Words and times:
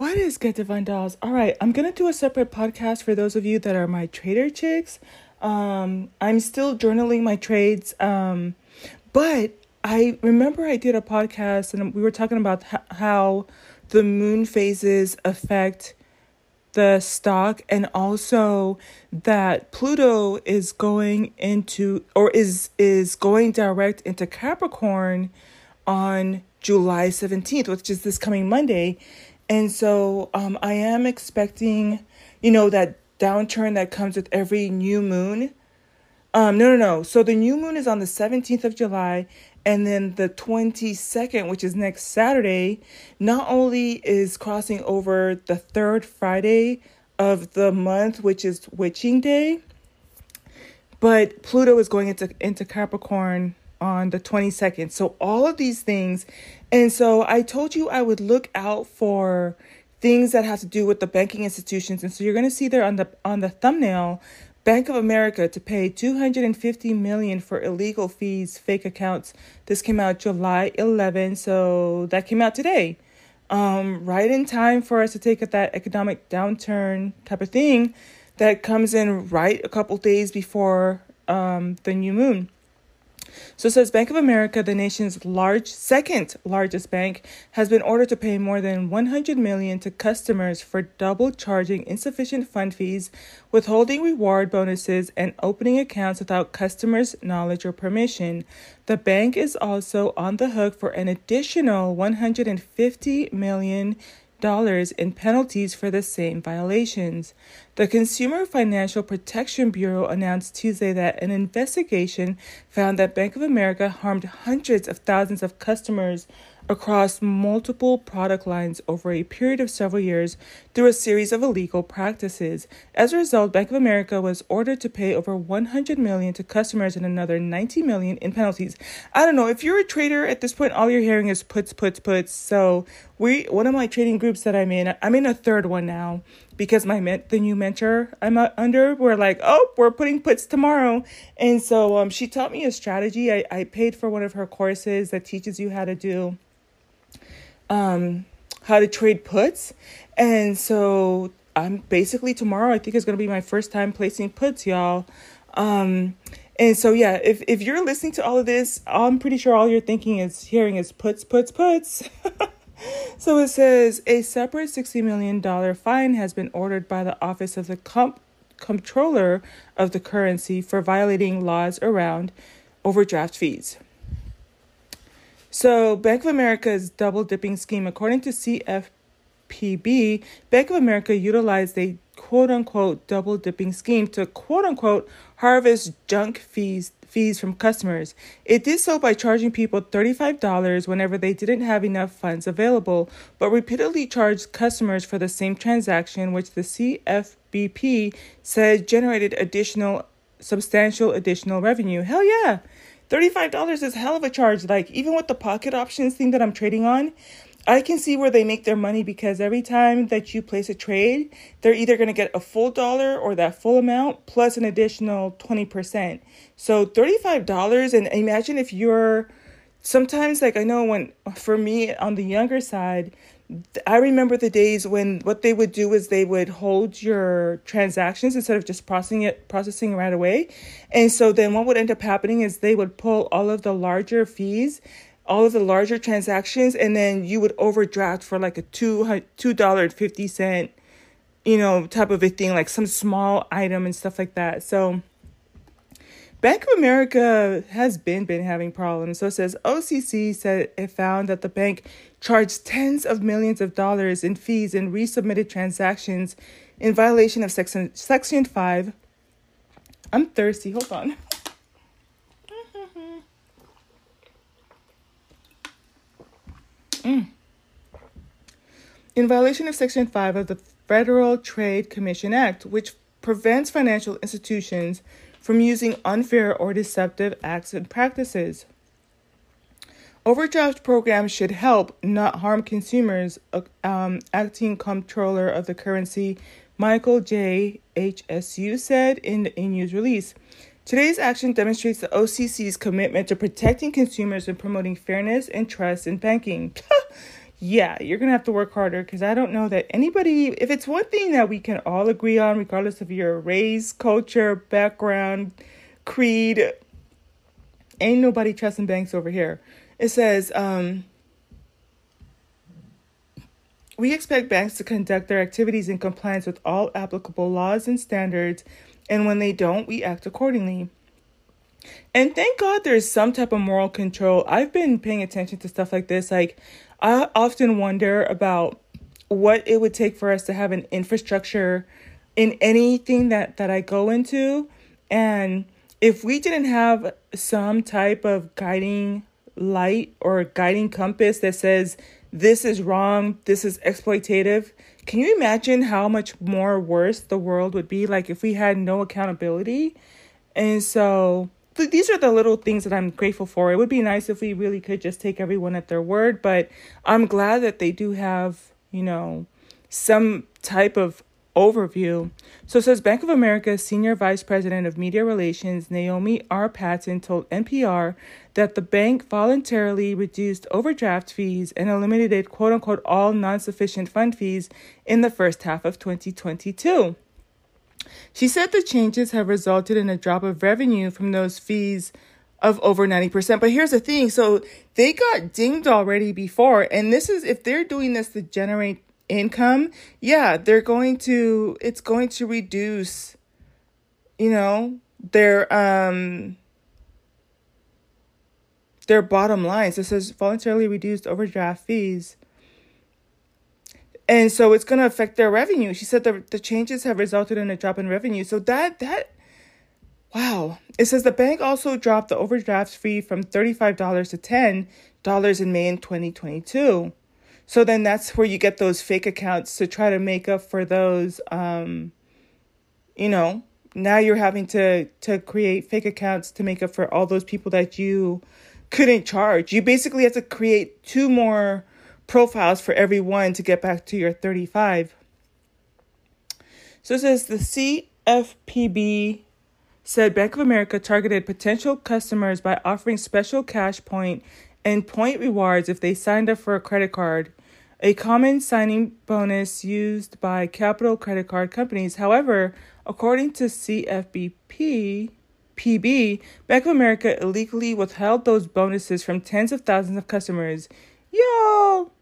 What 0.00 0.16
is 0.16 0.38
Get 0.38 0.54
Divine 0.54 0.84
Dolls? 0.84 1.18
All 1.20 1.30
right, 1.30 1.54
I'm 1.60 1.72
gonna 1.72 1.92
do 1.92 2.08
a 2.08 2.14
separate 2.14 2.50
podcast 2.50 3.02
for 3.02 3.14
those 3.14 3.36
of 3.36 3.44
you 3.44 3.58
that 3.58 3.76
are 3.76 3.86
my 3.86 4.06
trader 4.06 4.48
chicks. 4.48 4.98
Um, 5.42 6.08
I'm 6.22 6.40
still 6.40 6.74
journaling 6.74 7.22
my 7.22 7.36
trades, 7.36 7.92
um, 8.00 8.54
but 9.12 9.52
I 9.84 10.18
remember 10.22 10.64
I 10.64 10.78
did 10.78 10.94
a 10.94 11.02
podcast 11.02 11.74
and 11.74 11.94
we 11.94 12.00
were 12.00 12.10
talking 12.10 12.38
about 12.38 12.62
how 12.92 13.44
the 13.90 14.02
moon 14.02 14.46
phases 14.46 15.18
affect 15.22 15.92
the 16.72 17.00
stock 17.00 17.60
and 17.68 17.86
also 17.92 18.78
that 19.12 19.70
Pluto 19.70 20.38
is 20.46 20.72
going 20.72 21.34
into 21.36 22.06
or 22.16 22.30
is 22.30 22.70
is 22.78 23.16
going 23.16 23.52
direct 23.52 24.00
into 24.06 24.26
Capricorn 24.26 25.28
on 25.86 26.42
July 26.60 27.08
17th, 27.08 27.68
which 27.68 27.90
is 27.90 28.02
this 28.02 28.18
coming 28.18 28.48
Monday. 28.48 28.98
And 29.50 29.72
so 29.72 30.30
um, 30.32 30.56
I 30.62 30.74
am 30.74 31.06
expecting, 31.06 32.06
you 32.40 32.52
know, 32.52 32.70
that 32.70 33.00
downturn 33.18 33.74
that 33.74 33.90
comes 33.90 34.14
with 34.14 34.28
every 34.30 34.70
new 34.70 35.02
moon. 35.02 35.52
Um, 36.32 36.56
no, 36.56 36.70
no, 36.70 36.76
no. 36.76 37.02
So 37.02 37.24
the 37.24 37.34
new 37.34 37.56
moon 37.56 37.76
is 37.76 37.88
on 37.88 37.98
the 37.98 38.04
17th 38.04 38.62
of 38.62 38.76
July, 38.76 39.26
and 39.66 39.84
then 39.84 40.14
the 40.14 40.28
22nd, 40.28 41.50
which 41.50 41.64
is 41.64 41.74
next 41.74 42.04
Saturday, 42.04 42.80
not 43.18 43.48
only 43.48 43.94
is 44.04 44.36
crossing 44.36 44.84
over 44.84 45.34
the 45.46 45.56
third 45.56 46.04
Friday 46.04 46.80
of 47.18 47.54
the 47.54 47.72
month, 47.72 48.22
which 48.22 48.44
is 48.44 48.68
Witching 48.70 49.20
Day, 49.20 49.58
but 51.00 51.42
Pluto 51.42 51.76
is 51.78 51.88
going 51.88 52.06
into, 52.06 52.30
into 52.40 52.64
Capricorn 52.64 53.56
on 53.80 54.10
the 54.10 54.20
22nd. 54.20 54.90
So 54.92 55.16
all 55.20 55.46
of 55.46 55.56
these 55.56 55.82
things. 55.82 56.26
And 56.70 56.92
so 56.92 57.24
I 57.26 57.42
told 57.42 57.74
you 57.74 57.88
I 57.88 58.02
would 58.02 58.20
look 58.20 58.48
out 58.54 58.86
for 58.86 59.56
things 60.00 60.32
that 60.32 60.44
have 60.44 60.60
to 60.60 60.66
do 60.66 60.86
with 60.86 61.00
the 61.00 61.06
banking 61.06 61.44
institutions. 61.44 62.02
And 62.02 62.12
so 62.12 62.24
you're 62.24 62.34
going 62.34 62.44
to 62.44 62.50
see 62.50 62.68
there 62.68 62.84
on 62.84 62.96
the 62.96 63.08
on 63.24 63.40
the 63.40 63.50
thumbnail 63.50 64.20
Bank 64.62 64.90
of 64.90 64.94
America 64.94 65.48
to 65.48 65.58
pay 65.58 65.88
250 65.88 66.92
million 66.92 67.40
for 67.40 67.62
illegal 67.62 68.08
fees, 68.08 68.58
fake 68.58 68.84
accounts. 68.84 69.32
This 69.66 69.80
came 69.80 69.98
out 69.98 70.18
July 70.18 70.70
11, 70.74 71.36
so 71.36 72.06
that 72.06 72.26
came 72.26 72.42
out 72.42 72.54
today. 72.54 72.98
Um, 73.48 74.04
right 74.04 74.30
in 74.30 74.44
time 74.44 74.82
for 74.82 75.02
us 75.02 75.12
to 75.12 75.18
take 75.18 75.40
that 75.40 75.74
economic 75.74 76.28
downturn 76.28 77.14
type 77.24 77.40
of 77.40 77.48
thing 77.48 77.94
that 78.36 78.62
comes 78.62 78.92
in 78.92 79.28
right 79.28 79.60
a 79.64 79.68
couple 79.68 79.96
days 79.96 80.30
before 80.30 81.02
um, 81.26 81.76
the 81.84 81.94
new 81.94 82.12
moon. 82.12 82.50
So 83.56 83.68
it 83.68 83.72
says 83.72 83.90
Bank 83.90 84.10
of 84.10 84.16
America, 84.16 84.62
the 84.62 84.74
nation's 84.74 85.24
large 85.24 85.68
second 85.68 86.34
largest 86.44 86.90
bank, 86.90 87.26
has 87.52 87.68
been 87.68 87.82
ordered 87.82 88.08
to 88.10 88.16
pay 88.16 88.38
more 88.38 88.60
than 88.60 88.90
100 88.90 89.38
million 89.38 89.78
to 89.80 89.90
customers 89.90 90.60
for 90.60 90.82
double 90.82 91.30
charging 91.30 91.86
insufficient 91.86 92.48
fund 92.48 92.74
fees, 92.74 93.10
withholding 93.50 94.02
reward 94.02 94.50
bonuses, 94.50 95.10
and 95.16 95.34
opening 95.42 95.78
accounts 95.78 96.20
without 96.20 96.52
customers' 96.52 97.16
knowledge 97.22 97.64
or 97.64 97.72
permission. 97.72 98.44
The 98.86 98.96
bank 98.96 99.36
is 99.36 99.56
also 99.56 100.12
on 100.16 100.36
the 100.36 100.50
hook 100.50 100.78
for 100.78 100.90
an 100.90 101.08
additional 101.08 101.94
150 101.94 103.28
million 103.32 103.96
in 104.92 105.12
penalties 105.12 105.74
for 105.74 105.90
the 105.90 106.02
same 106.02 106.42
violations. 106.42 107.34
The 107.74 107.86
Consumer 107.86 108.44
Financial 108.44 109.02
Protection 109.02 109.70
Bureau 109.70 110.06
announced 110.06 110.54
Tuesday 110.54 110.92
that 110.92 111.22
an 111.22 111.30
investigation 111.30 112.38
found 112.68 112.98
that 112.98 113.14
Bank 113.14 113.36
of 113.36 113.42
America 113.42 113.88
harmed 113.88 114.24
hundreds 114.24 114.88
of 114.88 114.98
thousands 114.98 115.42
of 115.42 115.58
customers 115.58 116.26
across 116.70 117.20
multiple 117.20 117.98
product 117.98 118.46
lines 118.46 118.80
over 118.86 119.10
a 119.10 119.24
period 119.24 119.58
of 119.58 119.68
several 119.68 120.00
years 120.00 120.36
through 120.72 120.86
a 120.86 120.92
series 120.92 121.32
of 121.32 121.42
illegal 121.42 121.82
practices. 121.82 122.68
As 122.94 123.12
a 123.12 123.16
result, 123.16 123.52
Bank 123.52 123.70
of 123.70 123.76
America 123.76 124.20
was 124.20 124.44
ordered 124.48 124.80
to 124.82 124.88
pay 124.88 125.12
over 125.12 125.36
100 125.36 125.98
million 125.98 126.32
to 126.34 126.44
customers 126.44 126.94
and 126.94 127.04
another 127.04 127.40
90 127.40 127.82
million 127.82 128.16
in 128.18 128.30
penalties. 128.32 128.76
I 129.12 129.24
don't 129.24 129.34
know 129.34 129.48
if 129.48 129.64
you're 129.64 129.80
a 129.80 129.84
trader 129.84 130.24
at 130.24 130.40
this 130.40 130.52
point 130.52 130.72
all 130.72 130.88
you're 130.88 131.00
hearing 131.00 131.26
is 131.26 131.42
puts 131.42 131.72
puts 131.72 131.98
puts. 131.98 132.32
So, 132.32 132.86
we 133.18 133.44
one 133.50 133.66
of 133.66 133.74
my 133.74 133.88
trading 133.88 134.18
groups 134.18 134.42
that 134.44 134.54
I'm 134.54 134.70
in, 134.70 134.94
I'm 135.02 135.16
in 135.16 135.26
a 135.26 135.34
third 135.34 135.66
one 135.66 135.86
now 135.86 136.22
because 136.56 136.86
my 136.86 137.00
the 137.00 137.40
new 137.40 137.56
mentor 137.56 138.12
I'm 138.22 138.38
under, 138.38 138.94
we're 138.94 139.16
like, 139.16 139.40
oh, 139.42 139.70
we're 139.76 139.90
putting 139.90 140.22
puts 140.22 140.46
tomorrow, 140.46 141.02
and 141.36 141.60
so 141.60 141.98
um, 141.98 142.10
she 142.10 142.28
taught 142.28 142.52
me 142.52 142.64
a 142.64 142.70
strategy. 142.70 143.32
I 143.32 143.44
I 143.50 143.64
paid 143.64 143.96
for 143.96 144.08
one 144.08 144.22
of 144.22 144.34
her 144.34 144.46
courses 144.46 145.10
that 145.10 145.24
teaches 145.24 145.58
you 145.58 145.70
how 145.70 145.84
to 145.84 145.96
do 145.96 146.38
um, 147.68 148.26
how 148.62 148.80
to 148.80 148.86
trade 148.86 149.24
puts. 149.24 149.72
And 150.16 150.56
so 150.56 151.32
I'm 151.56 151.78
basically 151.88 152.34
tomorrow, 152.34 152.72
I 152.72 152.78
think 152.78 152.94
is 152.94 153.04
going 153.04 153.16
to 153.16 153.22
be 153.22 153.28
my 153.28 153.40
first 153.40 153.72
time 153.72 153.92
placing 153.92 154.30
puts, 154.30 154.66
y'all. 154.66 155.06
Um, 155.54 156.16
and 156.58 156.76
so, 156.76 156.92
yeah, 156.92 157.18
if, 157.24 157.42
if 157.48 157.62
you're 157.62 157.84
listening 157.84 158.12
to 158.12 158.24
all 158.24 158.38
of 158.38 158.46
this, 158.46 158.82
I'm 158.86 159.18
pretty 159.18 159.38
sure 159.38 159.54
all 159.54 159.68
you're 159.68 159.80
thinking 159.80 160.18
is 160.18 160.44
hearing 160.44 160.76
is 160.76 160.92
puts, 160.92 161.24
puts, 161.24 161.50
puts. 161.50 162.08
so 163.18 163.38
it 163.38 163.48
says 163.48 164.02
a 164.06 164.22
separate 164.22 164.68
$60 164.68 165.02
million 165.02 165.74
fine 165.74 166.14
has 166.14 166.34
been 166.34 166.50
ordered 166.52 166.86
by 166.86 167.02
the 167.02 167.16
Office 167.24 167.56
of 167.56 167.66
the 167.66 167.78
Comp- 167.78 168.20
Comptroller 168.58 169.42
of 169.76 169.92
the 169.92 170.00
Currency 170.00 170.60
for 170.60 170.82
violating 170.82 171.44
laws 171.44 171.78
around 171.82 172.30
overdraft 172.84 173.36
fees. 173.36 173.78
So, 175.52 175.96
Bank 175.96 176.22
of 176.22 176.30
America's 176.30 176.90
double 176.90 177.24
dipping 177.24 177.56
scheme, 177.56 177.88
according 177.88 178.20
to 178.20 178.30
CFPB, 178.30 180.22
Bank 180.48 180.70
of 180.70 180.76
America 180.76 181.16
utilized 181.16 181.76
a 181.76 181.98
quote 182.14 182.52
unquote 182.52 183.04
double 183.08 183.36
dipping 183.36 183.72
scheme 183.72 184.06
to 184.08 184.26
quote 184.26 184.64
unquote 184.64 185.08
harvest 185.36 185.92
junk 186.06 186.38
fees 186.38 186.92
fees 187.08 187.40
from 187.40 187.54
customers. 187.54 188.14
It 188.44 188.62
did 188.62 188.78
so 188.78 188.96
by 188.96 189.14
charging 189.14 189.50
people 189.50 189.82
$35 189.82 190.86
whenever 190.86 191.18
they 191.18 191.34
didn't 191.34 191.62
have 191.62 191.84
enough 191.84 192.12
funds 192.12 192.46
available, 192.46 193.10
but 193.40 193.50
repeatedly 193.50 194.06
charged 194.06 194.52
customers 194.52 195.04
for 195.04 195.18
the 195.18 195.28
same 195.28 195.56
transaction, 195.56 196.32
which 196.32 196.52
the 196.52 196.60
CFBP 196.60 198.14
said 198.44 198.86
generated 198.86 199.34
additional 199.38 200.06
substantial 200.38 201.10
additional 201.10 201.60
revenue. 201.60 202.02
Hell 202.02 202.24
yeah. 202.24 202.60
$35 203.10 203.82
is 203.82 203.94
hell 203.94 204.16
of 204.16 204.22
a 204.22 204.30
charge. 204.30 204.68
Like, 204.68 204.90
even 204.90 205.14
with 205.14 205.26
the 205.26 205.34
pocket 205.34 205.74
options 205.74 206.14
thing 206.14 206.30
that 206.30 206.40
I'm 206.40 206.52
trading 206.52 206.84
on, 206.84 207.12
I 207.66 207.82
can 207.82 207.98
see 207.98 208.16
where 208.16 208.30
they 208.30 208.44
make 208.44 208.64
their 208.64 208.76
money 208.76 209.02
because 209.02 209.40
every 209.40 209.60
time 209.60 210.06
that 210.06 210.32
you 210.32 210.40
place 210.40 210.70
a 210.70 210.74
trade, 210.74 211.34
they're 211.60 211.74
either 211.74 211.96
going 211.96 212.06
to 212.06 212.14
get 212.14 212.30
a 212.34 212.40
full 212.40 212.70
dollar 212.70 213.18
or 213.18 213.34
that 213.34 213.60
full 213.60 213.78
amount 213.78 214.24
plus 214.26 214.56
an 214.56 214.64
additional 214.64 215.32
20%. 215.32 216.20
So 216.56 216.86
$35 216.86 217.92
and 217.92 218.06
imagine 218.08 218.56
if 218.56 218.72
you're 218.72 219.28
sometimes 219.82 220.40
like 220.42 220.56
I 220.56 220.64
know 220.64 220.84
when 220.84 221.12
for 221.34 221.58
me 221.58 221.94
on 221.94 222.14
the 222.14 222.24
younger 222.24 222.60
side, 222.60 223.14
I 223.86 223.96
remember 223.96 224.36
the 224.36 224.50
days 224.50 224.86
when 224.86 225.20
what 225.20 225.42
they 225.42 225.52
would 225.52 225.72
do 225.72 225.92
is 225.92 226.08
they 226.08 226.24
would 226.24 226.48
hold 226.48 227.02
your 227.02 227.60
transactions 227.64 228.36
instead 228.36 228.56
of 228.56 228.64
just 228.64 228.86
processing 228.86 229.22
it 229.22 229.48
processing 229.48 229.96
right 229.96 230.12
away. 230.12 230.48
And 230.90 231.10
so 231.10 231.32
then 231.32 231.54
what 231.54 231.66
would 231.66 231.76
end 231.76 231.90
up 231.90 232.00
happening 232.02 232.42
is 232.42 232.58
they 232.58 232.74
would 232.74 232.96
pull 232.96 233.28
all 233.32 233.50
of 233.50 233.62
the 233.62 233.74
larger 233.74 234.24
fees, 234.26 234.80
all 235.26 235.46
of 235.46 235.52
the 235.52 235.60
larger 235.60 235.98
transactions, 235.98 236.74
and 236.74 236.94
then 236.94 237.24
you 237.24 237.40
would 237.40 237.54
overdraft 237.58 238.22
for 238.22 238.38
like 238.38 238.58
a 238.58 238.62
two 238.62 239.22
two 239.36 239.54
dollar 239.54 239.88
fifty 239.88 240.26
cent, 240.26 240.70
you 241.44 241.58
know, 241.58 241.86
type 241.86 242.10
of 242.10 242.22
a 242.22 242.28
thing, 242.28 242.50
like 242.50 242.68
some 242.68 242.86
small 242.86 243.46
item 243.50 243.84
and 243.84 243.96
stuff 243.96 244.18
like 244.18 244.34
that. 244.34 244.62
So 244.62 245.02
Bank 246.40 246.62
of 246.64 246.78
America 246.78 247.62
has 247.68 247.98
been 247.98 248.24
been 248.24 248.42
having 248.42 248.72
problems. 248.72 249.18
So 249.18 249.26
it 249.26 249.32
says 249.32 249.54
OCC 249.64 250.34
said 250.34 250.70
it 250.78 250.90
found 250.90 251.28
that 251.28 251.42
the 251.42 251.50
bank 251.50 251.84
charged 252.20 252.64
tens 252.64 253.04
of 253.04 253.22
millions 253.22 253.60
of 253.60 253.74
dollars 253.74 254.24
in 254.24 254.34
fees 254.36 254.74
in 254.74 254.90
resubmitted 254.90 255.50
transactions 255.50 256.36
in 256.78 256.94
violation 256.94 257.42
of 257.42 257.52
section 257.52 257.94
section 257.94 258.46
5. 258.46 258.94
I'm 260.12 260.26
thirsty. 260.26 260.70
Hold 260.70 260.90
on. 260.90 261.16
mm. 266.92 267.28
In 269.14 269.28
violation 269.28 269.68
of 269.68 269.74
section 269.74 270.06
5 270.06 270.36
of 270.36 270.46
the 270.46 270.56
Federal 270.88 271.36
Trade 271.36 271.90
Commission 271.90 272.32
Act, 272.32 272.64
which 272.64 272.94
prevents 273.20 273.68
financial 273.68 274.16
institutions 274.22 275.02
from 275.40 275.60
using 275.60 275.96
unfair 276.04 276.54
or 276.56 276.72
deceptive 276.74 277.34
acts 277.42 277.74
and 277.74 277.88
practices. 277.88 278.66
Overdraft 280.26 280.82
programs 280.82 281.32
should 281.32 281.50
help, 281.50 281.96
not 282.04 282.36
harm 282.36 282.62
consumers, 282.62 283.38
um, 283.82 284.18
acting 284.34 284.76
comptroller 284.76 285.48
of 285.48 285.66
the 285.66 285.74
currency, 285.74 286.36
Michael 286.76 287.20
J. 287.20 287.80
HSU, 287.96 288.78
said 288.78 289.18
in 289.18 289.50
a 289.56 289.66
news 289.66 289.94
release. 289.94 290.34
Today's 290.84 291.18
action 291.18 291.52
demonstrates 291.52 292.00
the 292.00 292.08
OCC's 292.08 292.76
commitment 292.76 293.28
to 293.28 293.36
protecting 293.36 293.92
consumers 293.92 294.48
and 294.48 294.58
promoting 294.58 294.96
fairness 294.96 295.48
and 295.48 295.68
trust 295.68 296.06
in 296.06 296.18
banking. 296.18 296.74
yeah, 297.60 298.02
you're 298.02 298.16
going 298.16 298.28
to 298.28 298.32
have 298.32 298.44
to 298.44 298.52
work 298.52 298.72
harder 298.72 299.02
because 299.02 299.22
I 299.22 299.34
don't 299.34 299.52
know 299.52 299.68
that 299.68 299.86
anybody, 299.90 300.48
if 300.48 300.70
it's 300.70 300.88
one 300.88 301.04
thing 301.04 301.32
that 301.32 301.50
we 301.50 301.60
can 301.60 301.78
all 301.84 302.08
agree 302.08 302.38
on, 302.38 302.56
regardless 302.56 303.02
of 303.02 303.10
your 303.10 303.38
race, 303.38 303.92
culture, 303.92 304.56
background, 304.56 305.52
creed, 306.06 306.72
ain't 308.00 308.20
nobody 308.20 308.54
trusting 308.54 308.86
banks 308.86 309.12
over 309.12 309.28
here. 309.28 309.60
It 309.98 310.08
says, 310.08 310.50
um, 310.54 311.04
we 313.98 314.14
expect 314.14 314.48
banks 314.48 314.78
to 314.78 314.84
conduct 314.84 315.28
their 315.28 315.42
activities 315.42 315.90
in 315.90 315.98
compliance 315.98 316.46
with 316.46 316.58
all 316.64 316.90
applicable 316.94 317.50
laws 317.50 317.86
and 317.86 318.00
standards, 318.00 318.64
and 319.10 319.26
when 319.26 319.38
they 319.38 319.52
don't, 319.52 319.86
we 319.86 320.02
act 320.02 320.24
accordingly. 320.24 320.88
And 322.14 322.34
thank 322.34 322.58
God 322.58 322.84
there's 322.84 323.10
some 323.10 323.32
type 323.32 323.52
of 323.52 323.60
moral 323.60 323.90
control. 323.90 324.44
I've 324.46 324.72
been 324.72 324.98
paying 324.98 325.22
attention 325.22 325.58
to 325.58 325.68
stuff 325.68 325.92
like 325.92 326.08
this. 326.08 326.30
Like, 326.30 326.58
I 327.02 327.28
often 327.34 327.78
wonder 327.78 328.24
about 328.24 328.80
what 329.28 329.66
it 329.66 329.80
would 329.80 329.94
take 329.94 330.16
for 330.16 330.32
us 330.32 330.42
to 330.44 330.52
have 330.52 330.72
an 330.72 330.86
infrastructure 330.90 331.86
in 332.36 332.58
anything 332.60 333.28
that, 333.28 333.56
that 333.56 333.70
I 333.70 333.80
go 333.80 334.10
into. 334.10 334.68
And 335.10 335.64
if 336.00 336.24
we 336.24 336.40
didn't 336.40 336.66
have 336.66 337.14
some 337.34 337.82
type 337.82 338.24
of 338.24 338.54
guiding 338.54 339.24
light 339.56 340.14
or 340.20 340.44
guiding 340.44 340.88
compass 340.88 341.38
that 341.40 341.54
says 341.54 341.96
this 342.32 342.64
is 342.64 342.82
wrong, 342.82 343.38
this 343.44 343.64
is 343.64 343.78
exploitative, 343.78 344.72
can 345.06 345.20
you 345.20 345.34
imagine 345.36 345.82
how 345.82 346.08
much 346.08 346.40
more 346.40 346.78
worse 346.78 347.20
the 347.20 347.38
world 347.38 347.74
would 347.74 347.88
be 347.88 348.06
like 348.06 348.30
if 348.30 348.42
we 348.42 348.54
had 348.54 348.78
no 348.78 349.00
accountability? 349.00 349.96
And 350.54 350.82
so 350.82 351.50
these 351.86 352.10
are 352.10 352.18
the 352.18 352.30
little 352.30 352.56
things 352.56 352.84
that 352.84 352.92
I'm 352.92 353.10
grateful 353.10 353.46
for. 353.46 353.72
It 353.72 353.76
would 353.76 353.88
be 353.88 354.02
nice 354.02 354.28
if 354.28 354.40
we 354.40 354.52
really 354.52 354.80
could 354.80 355.00
just 355.00 355.20
take 355.20 355.40
everyone 355.40 355.74
at 355.74 355.88
their 355.88 356.02
word, 356.02 356.42
but 356.42 356.68
I'm 357.04 357.26
glad 357.26 357.62
that 357.62 357.78
they 357.78 357.92
do 357.92 358.12
have, 358.12 358.72
you 358.90 359.02
know, 359.02 359.46
some 359.88 360.44
type 360.62 360.96
of 360.96 361.22
overview. 361.56 362.30
So 362.66 362.78
it 362.78 362.82
says 362.82 363.00
Bank 363.00 363.22
of 363.22 363.28
America 363.28 363.76
Senior 363.76 364.14
Vice 364.14 364.42
President 364.42 364.86
of 364.86 364.96
Media 364.96 365.24
Relations 365.24 365.90
Naomi 365.90 366.42
R. 366.50 366.68
Patton 366.68 367.20
told 367.20 367.48
NPR 367.50 368.14
that 368.54 368.74
the 368.74 368.82
bank 368.82 369.28
voluntarily 369.28 370.14
reduced 370.14 370.66
overdraft 370.70 371.32
fees 371.32 371.72
and 371.72 371.90
eliminated 371.90 372.50
quote 372.50 372.72
unquote 372.72 373.02
all 373.04 373.32
non 373.32 373.58
sufficient 373.58 374.08
fund 374.08 374.36
fees 374.36 374.68
in 375.04 375.20
the 375.20 375.30
first 375.30 375.64
half 375.64 375.84
of 375.84 375.98
2022. 375.98 377.16
She 378.32 378.48
said 378.48 378.72
the 378.72 378.82
changes 378.82 379.30
have 379.32 379.48
resulted 379.48 379.96
in 379.96 380.08
a 380.08 380.16
drop 380.16 380.42
of 380.42 380.62
revenue 380.62 381.10
from 381.10 381.32
those 381.32 381.58
fees 381.58 382.12
of 382.62 382.78
over 382.80 383.06
90%. 383.06 383.60
But 383.60 383.70
here's 383.70 383.90
the 383.90 384.00
thing 384.00 384.30
so 384.30 384.62
they 384.94 385.12
got 385.12 385.52
dinged 385.52 385.86
already 385.86 386.32
before, 386.32 386.86
and 386.90 387.12
this 387.12 387.28
is 387.28 387.44
if 387.44 387.64
they're 387.64 387.84
doing 387.84 388.12
this 388.12 388.28
to 388.30 388.42
generate 388.42 389.02
income, 389.28 389.90
yeah, 390.20 390.56
they're 390.56 390.80
going 390.80 391.16
to, 391.18 391.76
it's 391.80 392.00
going 392.00 392.28
to 392.30 392.46
reduce, 392.46 393.36
you 394.38 394.50
know, 394.50 394.98
their, 395.32 395.72
um, 395.72 396.56
their 399.06 399.22
bottom 399.22 399.64
lines. 399.64 399.98
It 399.98 400.04
says 400.04 400.30
voluntarily 400.30 400.86
reduced 400.86 401.26
overdraft 401.26 401.84
fees 401.86 402.36
and 404.30 404.52
so 404.52 404.72
it's 404.72 404.84
going 404.84 405.00
to 405.00 405.06
affect 405.06 405.36
their 405.36 405.50
revenue. 405.50 405.92
She 405.92 406.04
said 406.04 406.22
the 406.22 406.44
the 406.50 406.60
changes 406.60 407.02
have 407.02 407.18
resulted 407.18 407.58
in 407.58 407.68
a 407.68 407.76
drop 407.76 407.98
in 407.98 408.08
revenue. 408.08 408.44
So 408.44 408.60
that 408.60 409.00
that 409.00 409.32
wow. 410.32 410.78
It 411.00 411.06
says 411.06 411.24
the 411.24 411.32
bank 411.32 411.60
also 411.60 411.96
dropped 411.96 412.28
the 412.28 412.36
overdraft 412.36 412.96
fee 412.96 413.20
from 413.22 413.42
$35 413.42 414.30
to 414.30 414.38
$10 414.38 415.60
in 415.60 415.72
May 415.72 415.88
in 415.88 415.98
2022. 415.98 417.12
So 417.66 417.84
then 417.84 418.04
that's 418.04 418.36
where 418.36 418.46
you 418.46 418.56
get 418.56 418.78
those 418.78 419.02
fake 419.02 419.26
accounts 419.26 419.76
to 419.78 419.88
try 419.88 420.10
to 420.10 420.20
make 420.20 420.48
up 420.48 420.62
for 420.62 420.84
those 420.84 421.40
um 421.50 422.12
you 423.16 423.28
know, 423.28 423.64
now 423.96 424.18
you're 424.18 424.36
having 424.36 424.68
to 424.68 425.06
to 425.22 425.40
create 425.40 425.90
fake 425.90 426.06
accounts 426.06 426.52
to 426.52 426.62
make 426.62 426.84
up 426.84 426.94
for 426.94 427.12
all 427.12 427.26
those 427.26 427.42
people 427.42 427.70
that 427.72 427.98
you 427.98 428.40
couldn't 428.90 429.26
charge. 429.26 429.72
You 429.72 429.82
basically 429.82 430.22
have 430.22 430.34
to 430.34 430.42
create 430.42 431.02
two 431.02 431.28
more 431.28 431.84
profiles 432.30 432.80
for 432.80 432.94
every 432.94 433.20
one 433.20 433.52
to 433.52 433.60
get 433.60 433.82
back 433.82 434.06
to 434.06 434.16
your 434.16 434.32
35. 434.32 435.16
So 437.02 437.14
it 437.14 437.20
says 437.20 437.46
the 437.46 438.04
CFPB 438.24 439.40
said 440.04 440.34
Bank 440.34 440.54
of 440.54 440.60
America 440.60 441.00
targeted 441.00 441.44
potential 441.44 441.96
customers 441.96 442.60
by 442.60 442.80
offering 442.84 443.16
special 443.16 443.64
cash 443.64 444.04
point 444.04 444.44
and 444.84 445.08
point 445.08 445.40
rewards 445.40 445.88
if 445.88 445.98
they 445.98 446.14
signed 446.14 446.48
up 446.48 446.58
for 446.58 446.76
a 446.76 446.80
credit 446.80 447.10
card, 447.10 447.52
a 447.98 448.14
common 448.14 448.60
signing 448.60 449.16
bonus 449.26 449.84
used 449.84 450.40
by 450.40 450.68
capital 450.68 451.16
credit 451.16 451.48
card 451.48 451.72
companies. 451.72 452.14
However, 452.16 452.72
according 453.06 453.54
to 453.54 453.64
CFPB, 453.64 455.30
PB, 455.76 456.40
Bank 456.68 456.84
of 456.84 456.92
America 456.92 457.42
illegally 457.42 457.92
withheld 457.92 458.44
those 458.44 458.68
bonuses 458.68 459.24
from 459.24 459.40
tens 459.40 459.72
of 459.72 459.80
thousands 459.80 460.16
of 460.16 460.28
customers. 460.28 460.88
Yo, 461.32 462.12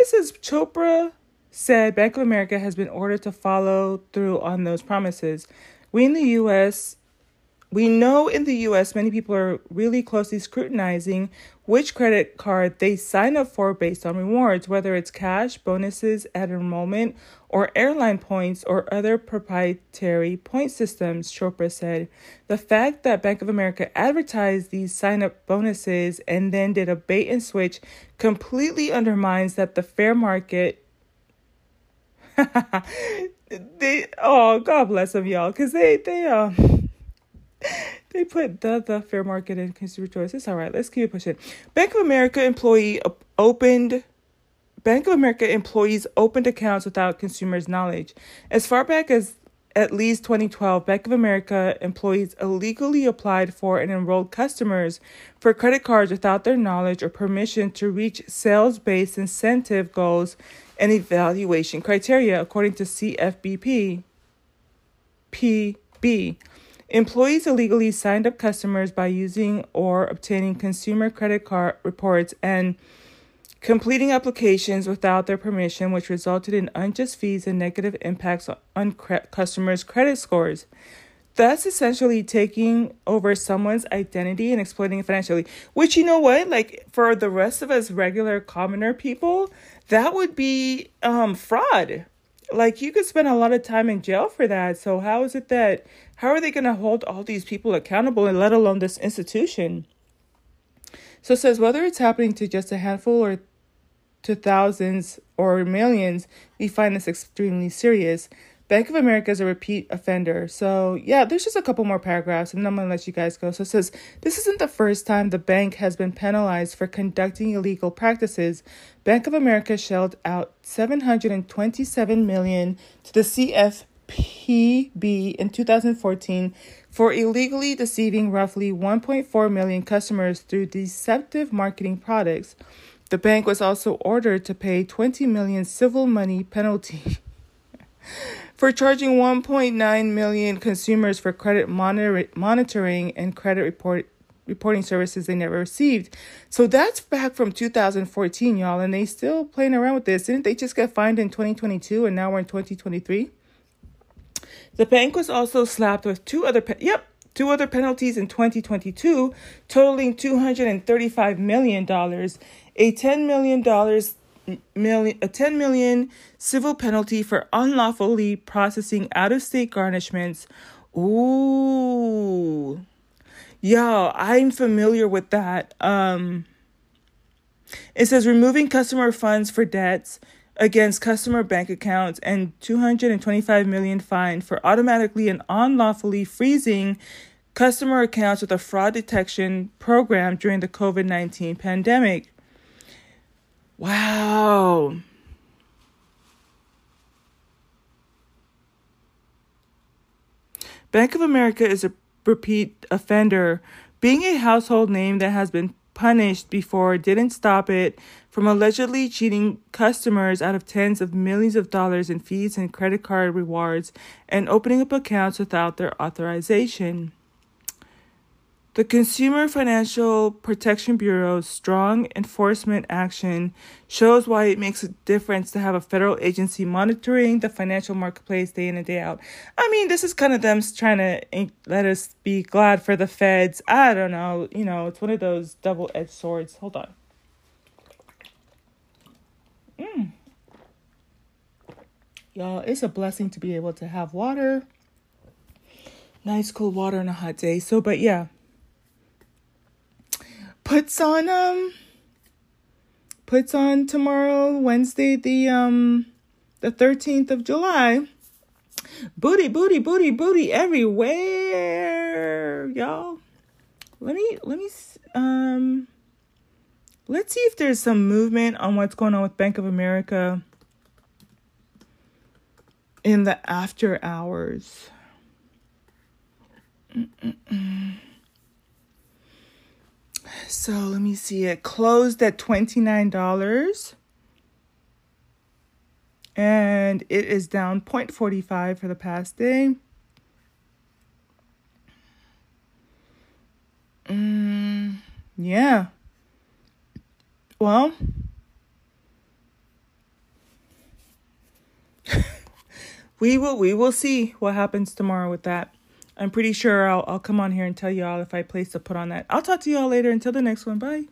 is 0.00 0.32
Chopra 0.32 1.12
said 1.50 1.94
Bank 1.94 2.16
of 2.16 2.22
America 2.22 2.58
has 2.58 2.74
been 2.74 2.88
ordered 2.88 3.22
to 3.22 3.32
follow 3.32 4.02
through 4.12 4.40
on 4.40 4.64
those 4.64 4.82
promises. 4.82 5.46
We 5.92 6.04
in 6.04 6.14
the 6.14 6.22
US 6.22 6.96
we 7.72 7.88
know 7.88 8.28
in 8.28 8.44
the 8.44 8.56
US 8.68 8.94
many 8.94 9.10
people 9.10 9.34
are 9.34 9.60
really 9.70 10.02
closely 10.02 10.38
scrutinizing 10.38 11.30
which 11.66 11.94
credit 11.94 12.36
card 12.36 12.80
they 12.80 12.96
sign 12.96 13.36
up 13.36 13.46
for 13.46 13.72
based 13.72 14.04
on 14.04 14.16
rewards, 14.16 14.68
whether 14.68 14.96
it's 14.96 15.10
cash, 15.10 15.56
bonuses 15.56 16.26
at 16.34 16.50
enrollment, 16.50 17.14
or 17.48 17.70
airline 17.76 18.18
points 18.18 18.64
or 18.64 18.92
other 18.92 19.16
proprietary 19.16 20.36
point 20.36 20.72
systems, 20.72 21.30
Chopra 21.30 21.70
said. 21.70 22.08
The 22.48 22.58
fact 22.58 23.04
that 23.04 23.22
Bank 23.22 23.40
of 23.40 23.48
America 23.48 23.96
advertised 23.96 24.72
these 24.72 24.92
sign 24.92 25.22
up 25.22 25.46
bonuses 25.46 26.20
and 26.26 26.52
then 26.52 26.72
did 26.72 26.88
a 26.88 26.96
bait 26.96 27.28
and 27.28 27.40
switch 27.40 27.80
completely 28.18 28.90
undermines 28.90 29.54
that 29.54 29.76
the 29.76 29.82
fair 29.84 30.14
market 30.14 30.84
they 33.78 34.06
oh 34.22 34.60
god 34.60 34.84
bless 34.88 35.12
them 35.12 35.26
y'all 35.26 35.50
because 35.50 35.72
they 35.72 35.98
they 35.98 36.26
um 36.26 36.79
they 38.10 38.24
put 38.24 38.60
the 38.60 38.82
the 38.84 39.00
fair 39.02 39.24
market 39.24 39.58
and 39.58 39.74
consumer 39.74 40.06
choice. 40.06 40.34
It's 40.34 40.48
all 40.48 40.56
right. 40.56 40.72
Let's 40.72 40.88
keep 40.88 41.12
pushing. 41.12 41.36
Bank 41.74 41.94
of 41.94 42.00
America 42.00 42.42
employee 42.42 43.00
opened 43.38 44.04
Bank 44.82 45.06
of 45.06 45.12
America 45.12 45.50
employees 45.50 46.06
opened 46.16 46.46
accounts 46.46 46.84
without 46.86 47.18
consumers' 47.18 47.68
knowledge. 47.68 48.14
As 48.50 48.66
far 48.66 48.82
back 48.82 49.10
as 49.10 49.34
at 49.76 49.92
least 49.92 50.24
2012, 50.24 50.86
Bank 50.86 51.06
of 51.06 51.12
America 51.12 51.76
employees 51.80 52.34
illegally 52.40 53.04
applied 53.04 53.54
for 53.54 53.78
and 53.78 53.92
enrolled 53.92 54.30
customers 54.30 54.98
for 55.38 55.54
credit 55.54 55.84
cards 55.84 56.10
without 56.10 56.44
their 56.44 56.56
knowledge 56.56 57.02
or 57.02 57.08
permission 57.08 57.70
to 57.72 57.90
reach 57.90 58.22
sales 58.26 58.78
based 58.78 59.18
incentive 59.18 59.92
goals 59.92 60.36
and 60.78 60.90
evaluation 60.90 61.82
criteria, 61.82 62.40
according 62.40 62.72
to 62.72 62.84
CFBP. 62.84 64.02
PB. 65.30 66.36
Employees 66.90 67.46
illegally 67.46 67.92
signed 67.92 68.26
up 68.26 68.36
customers 68.36 68.90
by 68.90 69.06
using 69.06 69.64
or 69.72 70.06
obtaining 70.06 70.56
consumer 70.56 71.08
credit 71.08 71.44
card 71.44 71.76
reports 71.84 72.34
and 72.42 72.74
completing 73.60 74.10
applications 74.10 74.88
without 74.88 75.28
their 75.28 75.38
permission, 75.38 75.92
which 75.92 76.10
resulted 76.10 76.52
in 76.52 76.68
unjust 76.74 77.14
fees 77.14 77.46
and 77.46 77.60
negative 77.60 77.96
impacts 78.00 78.48
on 78.74 78.92
customers' 79.30 79.84
credit 79.84 80.18
scores. 80.18 80.66
Thus, 81.36 81.64
essentially 81.64 82.24
taking 82.24 82.92
over 83.06 83.36
someone's 83.36 83.86
identity 83.92 84.50
and 84.50 84.60
exploiting 84.60 84.98
it 84.98 85.06
financially. 85.06 85.46
Which, 85.74 85.96
you 85.96 86.04
know 86.04 86.18
what? 86.18 86.48
Like, 86.48 86.86
for 86.90 87.14
the 87.14 87.30
rest 87.30 87.62
of 87.62 87.70
us 87.70 87.92
regular 87.92 88.40
commoner 88.40 88.94
people, 88.94 89.48
that 89.88 90.12
would 90.12 90.34
be 90.34 90.90
um, 91.04 91.36
fraud 91.36 92.06
like 92.52 92.82
you 92.82 92.92
could 92.92 93.06
spend 93.06 93.28
a 93.28 93.34
lot 93.34 93.52
of 93.52 93.62
time 93.62 93.88
in 93.88 94.02
jail 94.02 94.28
for 94.28 94.46
that. 94.48 94.78
So 94.78 95.00
how 95.00 95.24
is 95.24 95.34
it 95.34 95.48
that 95.48 95.86
how 96.16 96.28
are 96.28 96.40
they 96.40 96.50
going 96.50 96.64
to 96.64 96.74
hold 96.74 97.04
all 97.04 97.22
these 97.22 97.44
people 97.44 97.74
accountable 97.74 98.26
and 98.26 98.38
let 98.38 98.52
alone 98.52 98.78
this 98.78 98.98
institution? 98.98 99.86
So 101.22 101.34
it 101.34 101.38
says 101.38 101.60
whether 101.60 101.84
it's 101.84 101.98
happening 101.98 102.32
to 102.34 102.48
just 102.48 102.72
a 102.72 102.78
handful 102.78 103.24
or 103.24 103.40
to 104.22 104.34
thousands 104.34 105.18
or 105.36 105.64
millions, 105.64 106.28
we 106.58 106.68
find 106.68 106.94
this 106.94 107.08
extremely 107.08 107.68
serious. 107.68 108.28
Bank 108.70 108.88
of 108.88 108.94
America 108.94 109.30
is 109.32 109.40
a 109.40 109.44
repeat 109.44 109.88
offender. 109.90 110.46
So, 110.46 110.94
yeah, 110.94 111.24
there's 111.24 111.42
just 111.42 111.56
a 111.56 111.62
couple 111.62 111.84
more 111.84 111.98
paragraphs, 111.98 112.54
and 112.54 112.64
I'm 112.64 112.76
going 112.76 112.86
to 112.86 112.90
let 112.90 113.04
you 113.04 113.12
guys 113.12 113.36
go. 113.36 113.50
So, 113.50 113.62
it 113.62 113.66
says 113.66 113.90
this 114.20 114.38
isn't 114.38 114.60
the 114.60 114.68
first 114.68 115.08
time 115.08 115.30
the 115.30 115.40
bank 115.40 115.74
has 115.74 115.96
been 115.96 116.12
penalized 116.12 116.76
for 116.76 116.86
conducting 116.86 117.50
illegal 117.50 117.90
practices. 117.90 118.62
Bank 119.02 119.26
of 119.26 119.34
America 119.34 119.76
shelled 119.76 120.14
out 120.24 120.52
727 120.62 122.24
million 122.24 122.78
to 123.02 123.12
the 123.12 123.22
CFPB 123.22 125.34
in 125.34 125.50
2014 125.50 126.54
for 126.88 127.12
illegally 127.12 127.74
deceiving 127.74 128.30
roughly 128.30 128.70
1.4 128.70 129.50
million 129.50 129.82
customers 129.82 130.42
through 130.42 130.66
deceptive 130.66 131.52
marketing 131.52 131.96
products. 131.96 132.54
The 133.08 133.18
bank 133.18 133.46
was 133.46 133.60
also 133.60 133.94
ordered 133.94 134.44
to 134.44 134.54
pay 134.54 134.84
20 134.84 135.26
million 135.26 135.64
civil 135.64 136.06
money 136.06 136.44
penalty 136.44 137.18
for 138.60 138.70
charging 138.70 139.12
1.9 139.12 140.12
million 140.12 140.58
consumers 140.58 141.18
for 141.18 141.32
credit 141.32 141.66
monitor- 141.66 142.28
monitoring 142.36 143.10
and 143.16 143.34
credit 143.34 143.62
report 143.62 144.06
reporting 144.46 144.82
services 144.82 145.24
they 145.24 145.34
never 145.34 145.58
received. 145.60 146.14
So 146.50 146.66
that's 146.66 147.00
back 147.00 147.32
from 147.32 147.52
2014, 147.52 148.58
y'all, 148.58 148.78
and 148.78 148.92
they 148.92 149.06
still 149.06 149.46
playing 149.46 149.72
around 149.72 149.94
with 149.94 150.04
this. 150.04 150.24
Didn't 150.24 150.44
they 150.44 150.54
just 150.54 150.76
get 150.76 150.92
fined 150.92 151.18
in 151.18 151.30
2022 151.30 152.04
and 152.04 152.14
now 152.14 152.30
we're 152.32 152.40
in 152.40 152.44
2023? 152.44 153.30
The 154.76 154.84
bank 154.84 155.16
was 155.16 155.30
also 155.30 155.64
slapped 155.64 156.04
with 156.04 156.22
two 156.26 156.44
other 156.44 156.60
pe- 156.60 156.84
yep, 156.84 157.06
two 157.32 157.48
other 157.48 157.66
penalties 157.66 158.18
in 158.18 158.28
2022 158.28 159.32
totaling 159.68 160.14
235 160.14 161.38
million 161.38 161.86
dollars, 161.86 162.38
a 162.76 162.92
10 162.92 163.26
million 163.26 163.62
dollars 163.62 164.16
million 164.74 165.18
a 165.22 165.28
10 165.28 165.58
million 165.58 166.10
civil 166.38 166.74
penalty 166.74 167.22
for 167.22 167.48
unlawfully 167.52 168.36
processing 168.36 169.08
out-of-state 169.14 169.70
garnishments. 169.70 170.46
Ooh. 170.96 172.84
Yo, 173.60 174.10
I'm 174.14 174.50
familiar 174.50 175.06
with 175.06 175.30
that. 175.30 175.74
Um, 175.80 176.46
it 177.94 178.06
says 178.06 178.26
removing 178.26 178.68
customer 178.68 179.12
funds 179.12 179.50
for 179.50 179.64
debts 179.64 180.18
against 180.56 181.00
customer 181.00 181.42
bank 181.42 181.70
accounts 181.70 182.18
and 182.22 182.58
225 182.60 183.66
million 183.66 184.00
fine 184.00 184.40
for 184.40 184.64
automatically 184.64 185.28
and 185.28 185.42
unlawfully 185.48 186.24
freezing 186.24 186.98
customer 187.54 188.02
accounts 188.02 188.42
with 188.42 188.52
a 188.52 188.58
fraud 188.58 188.94
detection 188.94 189.70
program 189.78 190.36
during 190.36 190.60
the 190.60 190.68
COVID-19 190.68 191.58
pandemic. 191.58 192.32
Wow. 193.80 194.96
Bank 200.92 201.14
of 201.14 201.22
America 201.22 201.66
is 201.66 201.82
a 201.82 201.92
repeat 202.26 202.84
offender. 202.90 203.62
Being 204.02 204.22
a 204.22 204.36
household 204.36 204.90
name 204.90 205.16
that 205.20 205.30
has 205.30 205.50
been 205.50 205.72
punished 205.94 206.50
before 206.50 206.98
didn't 206.98 207.30
stop 207.30 207.70
it 207.70 207.98
from 208.28 208.46
allegedly 208.46 209.08
cheating 209.08 209.62
customers 209.72 210.42
out 210.42 210.54
of 210.54 210.66
tens 210.66 211.00
of 211.00 211.14
millions 211.14 211.56
of 211.56 211.70
dollars 211.70 212.10
in 212.10 212.20
fees 212.20 212.58
and 212.58 212.74
credit 212.74 213.02
card 213.02 213.34
rewards 213.34 213.94
and 214.28 214.46
opening 214.50 214.82
up 214.82 214.92
accounts 214.92 215.38
without 215.38 215.78
their 215.78 216.00
authorization. 216.02 217.12
The 218.74 218.84
Consumer 218.84 219.48
Financial 219.48 220.30
Protection 220.30 220.96
Bureau's 220.96 221.48
strong 221.48 222.06
enforcement 222.14 222.86
action 222.88 223.52
shows 223.88 224.28
why 224.28 224.44
it 224.44 224.60
makes 224.60 224.84
a 224.84 224.88
difference 225.06 225.50
to 225.52 225.58
have 225.58 225.74
a 225.74 225.80
federal 225.80 226.16
agency 226.20 226.64
monitoring 226.64 227.40
the 227.40 227.48
financial 227.48 227.96
marketplace 227.96 228.52
day 228.52 228.68
in 228.68 228.76
and 228.76 228.86
day 228.86 229.00
out. 229.00 229.18
I 229.58 229.68
mean, 229.70 229.88
this 229.88 230.04
is 230.04 230.14
kind 230.14 230.32
of 230.32 230.42
them 230.42 230.62
trying 230.62 230.98
to 230.98 231.50
let 231.66 231.84
us 231.84 232.14
be 232.22 232.44
glad 232.44 232.80
for 232.80 232.94
the 232.94 233.08
feds. 233.08 233.60
I 233.66 233.92
don't 233.92 234.12
know. 234.12 234.48
You 234.52 234.64
know, 234.64 234.86
it's 234.86 235.00
one 235.00 235.10
of 235.10 235.18
those 235.18 235.54
double 235.54 235.90
edged 235.92 236.10
swords. 236.10 236.54
Hold 236.58 236.76
on. 236.76 236.94
Mm. 239.80 240.12
Y'all, 242.34 242.60
it's 242.60 242.84
a 242.84 242.88
blessing 242.88 243.30
to 243.30 243.40
be 243.40 243.56
able 243.56 243.72
to 243.72 243.88
have 243.88 244.14
water. 244.14 244.62
Nice 246.24 246.52
cool 246.52 246.70
water 246.70 247.00
on 247.00 247.08
a 247.08 247.12
hot 247.12 247.36
day. 247.36 247.58
So, 247.58 247.80
but 247.80 247.98
yeah 247.98 248.26
puts 250.70 251.00
on 251.00 251.28
um 251.28 251.74
puts 253.26 253.56
on 253.56 253.88
tomorrow 253.88 254.56
Wednesday 254.56 255.16
the 255.16 255.48
um 255.48 256.06
the 256.60 256.70
13th 256.70 257.32
of 257.32 257.42
July. 257.42 258.06
Booty 259.16 259.48
booty 259.48 259.80
booty 259.80 260.12
booty 260.12 260.52
everywhere, 260.52 261.08
y'all. 262.68 263.18
Let 263.98 264.14
me 264.14 264.38
let 264.44 264.58
me 264.58 264.68
um 265.12 265.88
let's 267.08 267.34
see 267.34 267.40
if 267.40 267.56
there's 267.56 267.80
some 267.80 268.06
movement 268.06 268.56
on 268.58 268.76
what's 268.76 268.94
going 268.94 269.12
on 269.12 269.22
with 269.22 269.36
Bank 269.36 269.58
of 269.58 269.66
America 269.66 270.40
in 273.02 273.24
the 273.24 273.50
after 273.50 273.98
hours. 274.04 274.88
Mm-mm-mm. 276.94 277.94
So 280.48 280.72
let 280.72 281.00
me 281.00 281.14
see. 281.14 281.46
It 281.46 281.62
closed 281.62 282.22
at 282.22 282.38
$29. 282.38 283.94
And 286.36 287.02
it 287.08 287.24
is 287.24 287.48
down 287.48 287.80
0.45 287.80 288.78
for 288.78 288.88
the 288.88 288.94
past 288.94 289.36
day. 289.36 289.76
Mm, 294.06 294.96
yeah. 295.36 295.86
Well, 297.60 297.92
we 303.20 303.36
will 303.38 303.58
we 303.58 303.74
will 303.74 303.92
see 303.92 304.34
what 304.38 304.54
happens 304.54 304.94
tomorrow 304.94 305.30
with 305.30 305.42
that. 305.42 305.74
I'm 306.20 306.30
pretty 306.30 306.52
sure 306.52 306.86
I'll, 306.88 307.04
I'll 307.08 307.18
come 307.18 307.40
on 307.40 307.50
here 307.50 307.64
and 307.64 307.76
tell 307.76 307.90
y'all 307.90 308.20
if 308.20 308.34
I 308.34 308.42
place 308.42 308.74
a 308.76 308.80
put 308.80 308.96
on 308.96 309.08
that. 309.08 309.26
I'll 309.30 309.42
talk 309.42 309.60
to 309.62 309.70
y'all 309.70 309.88
later. 309.88 310.10
Until 310.10 310.32
the 310.32 310.42
next 310.42 310.66
one. 310.66 310.78
Bye. 310.78 311.10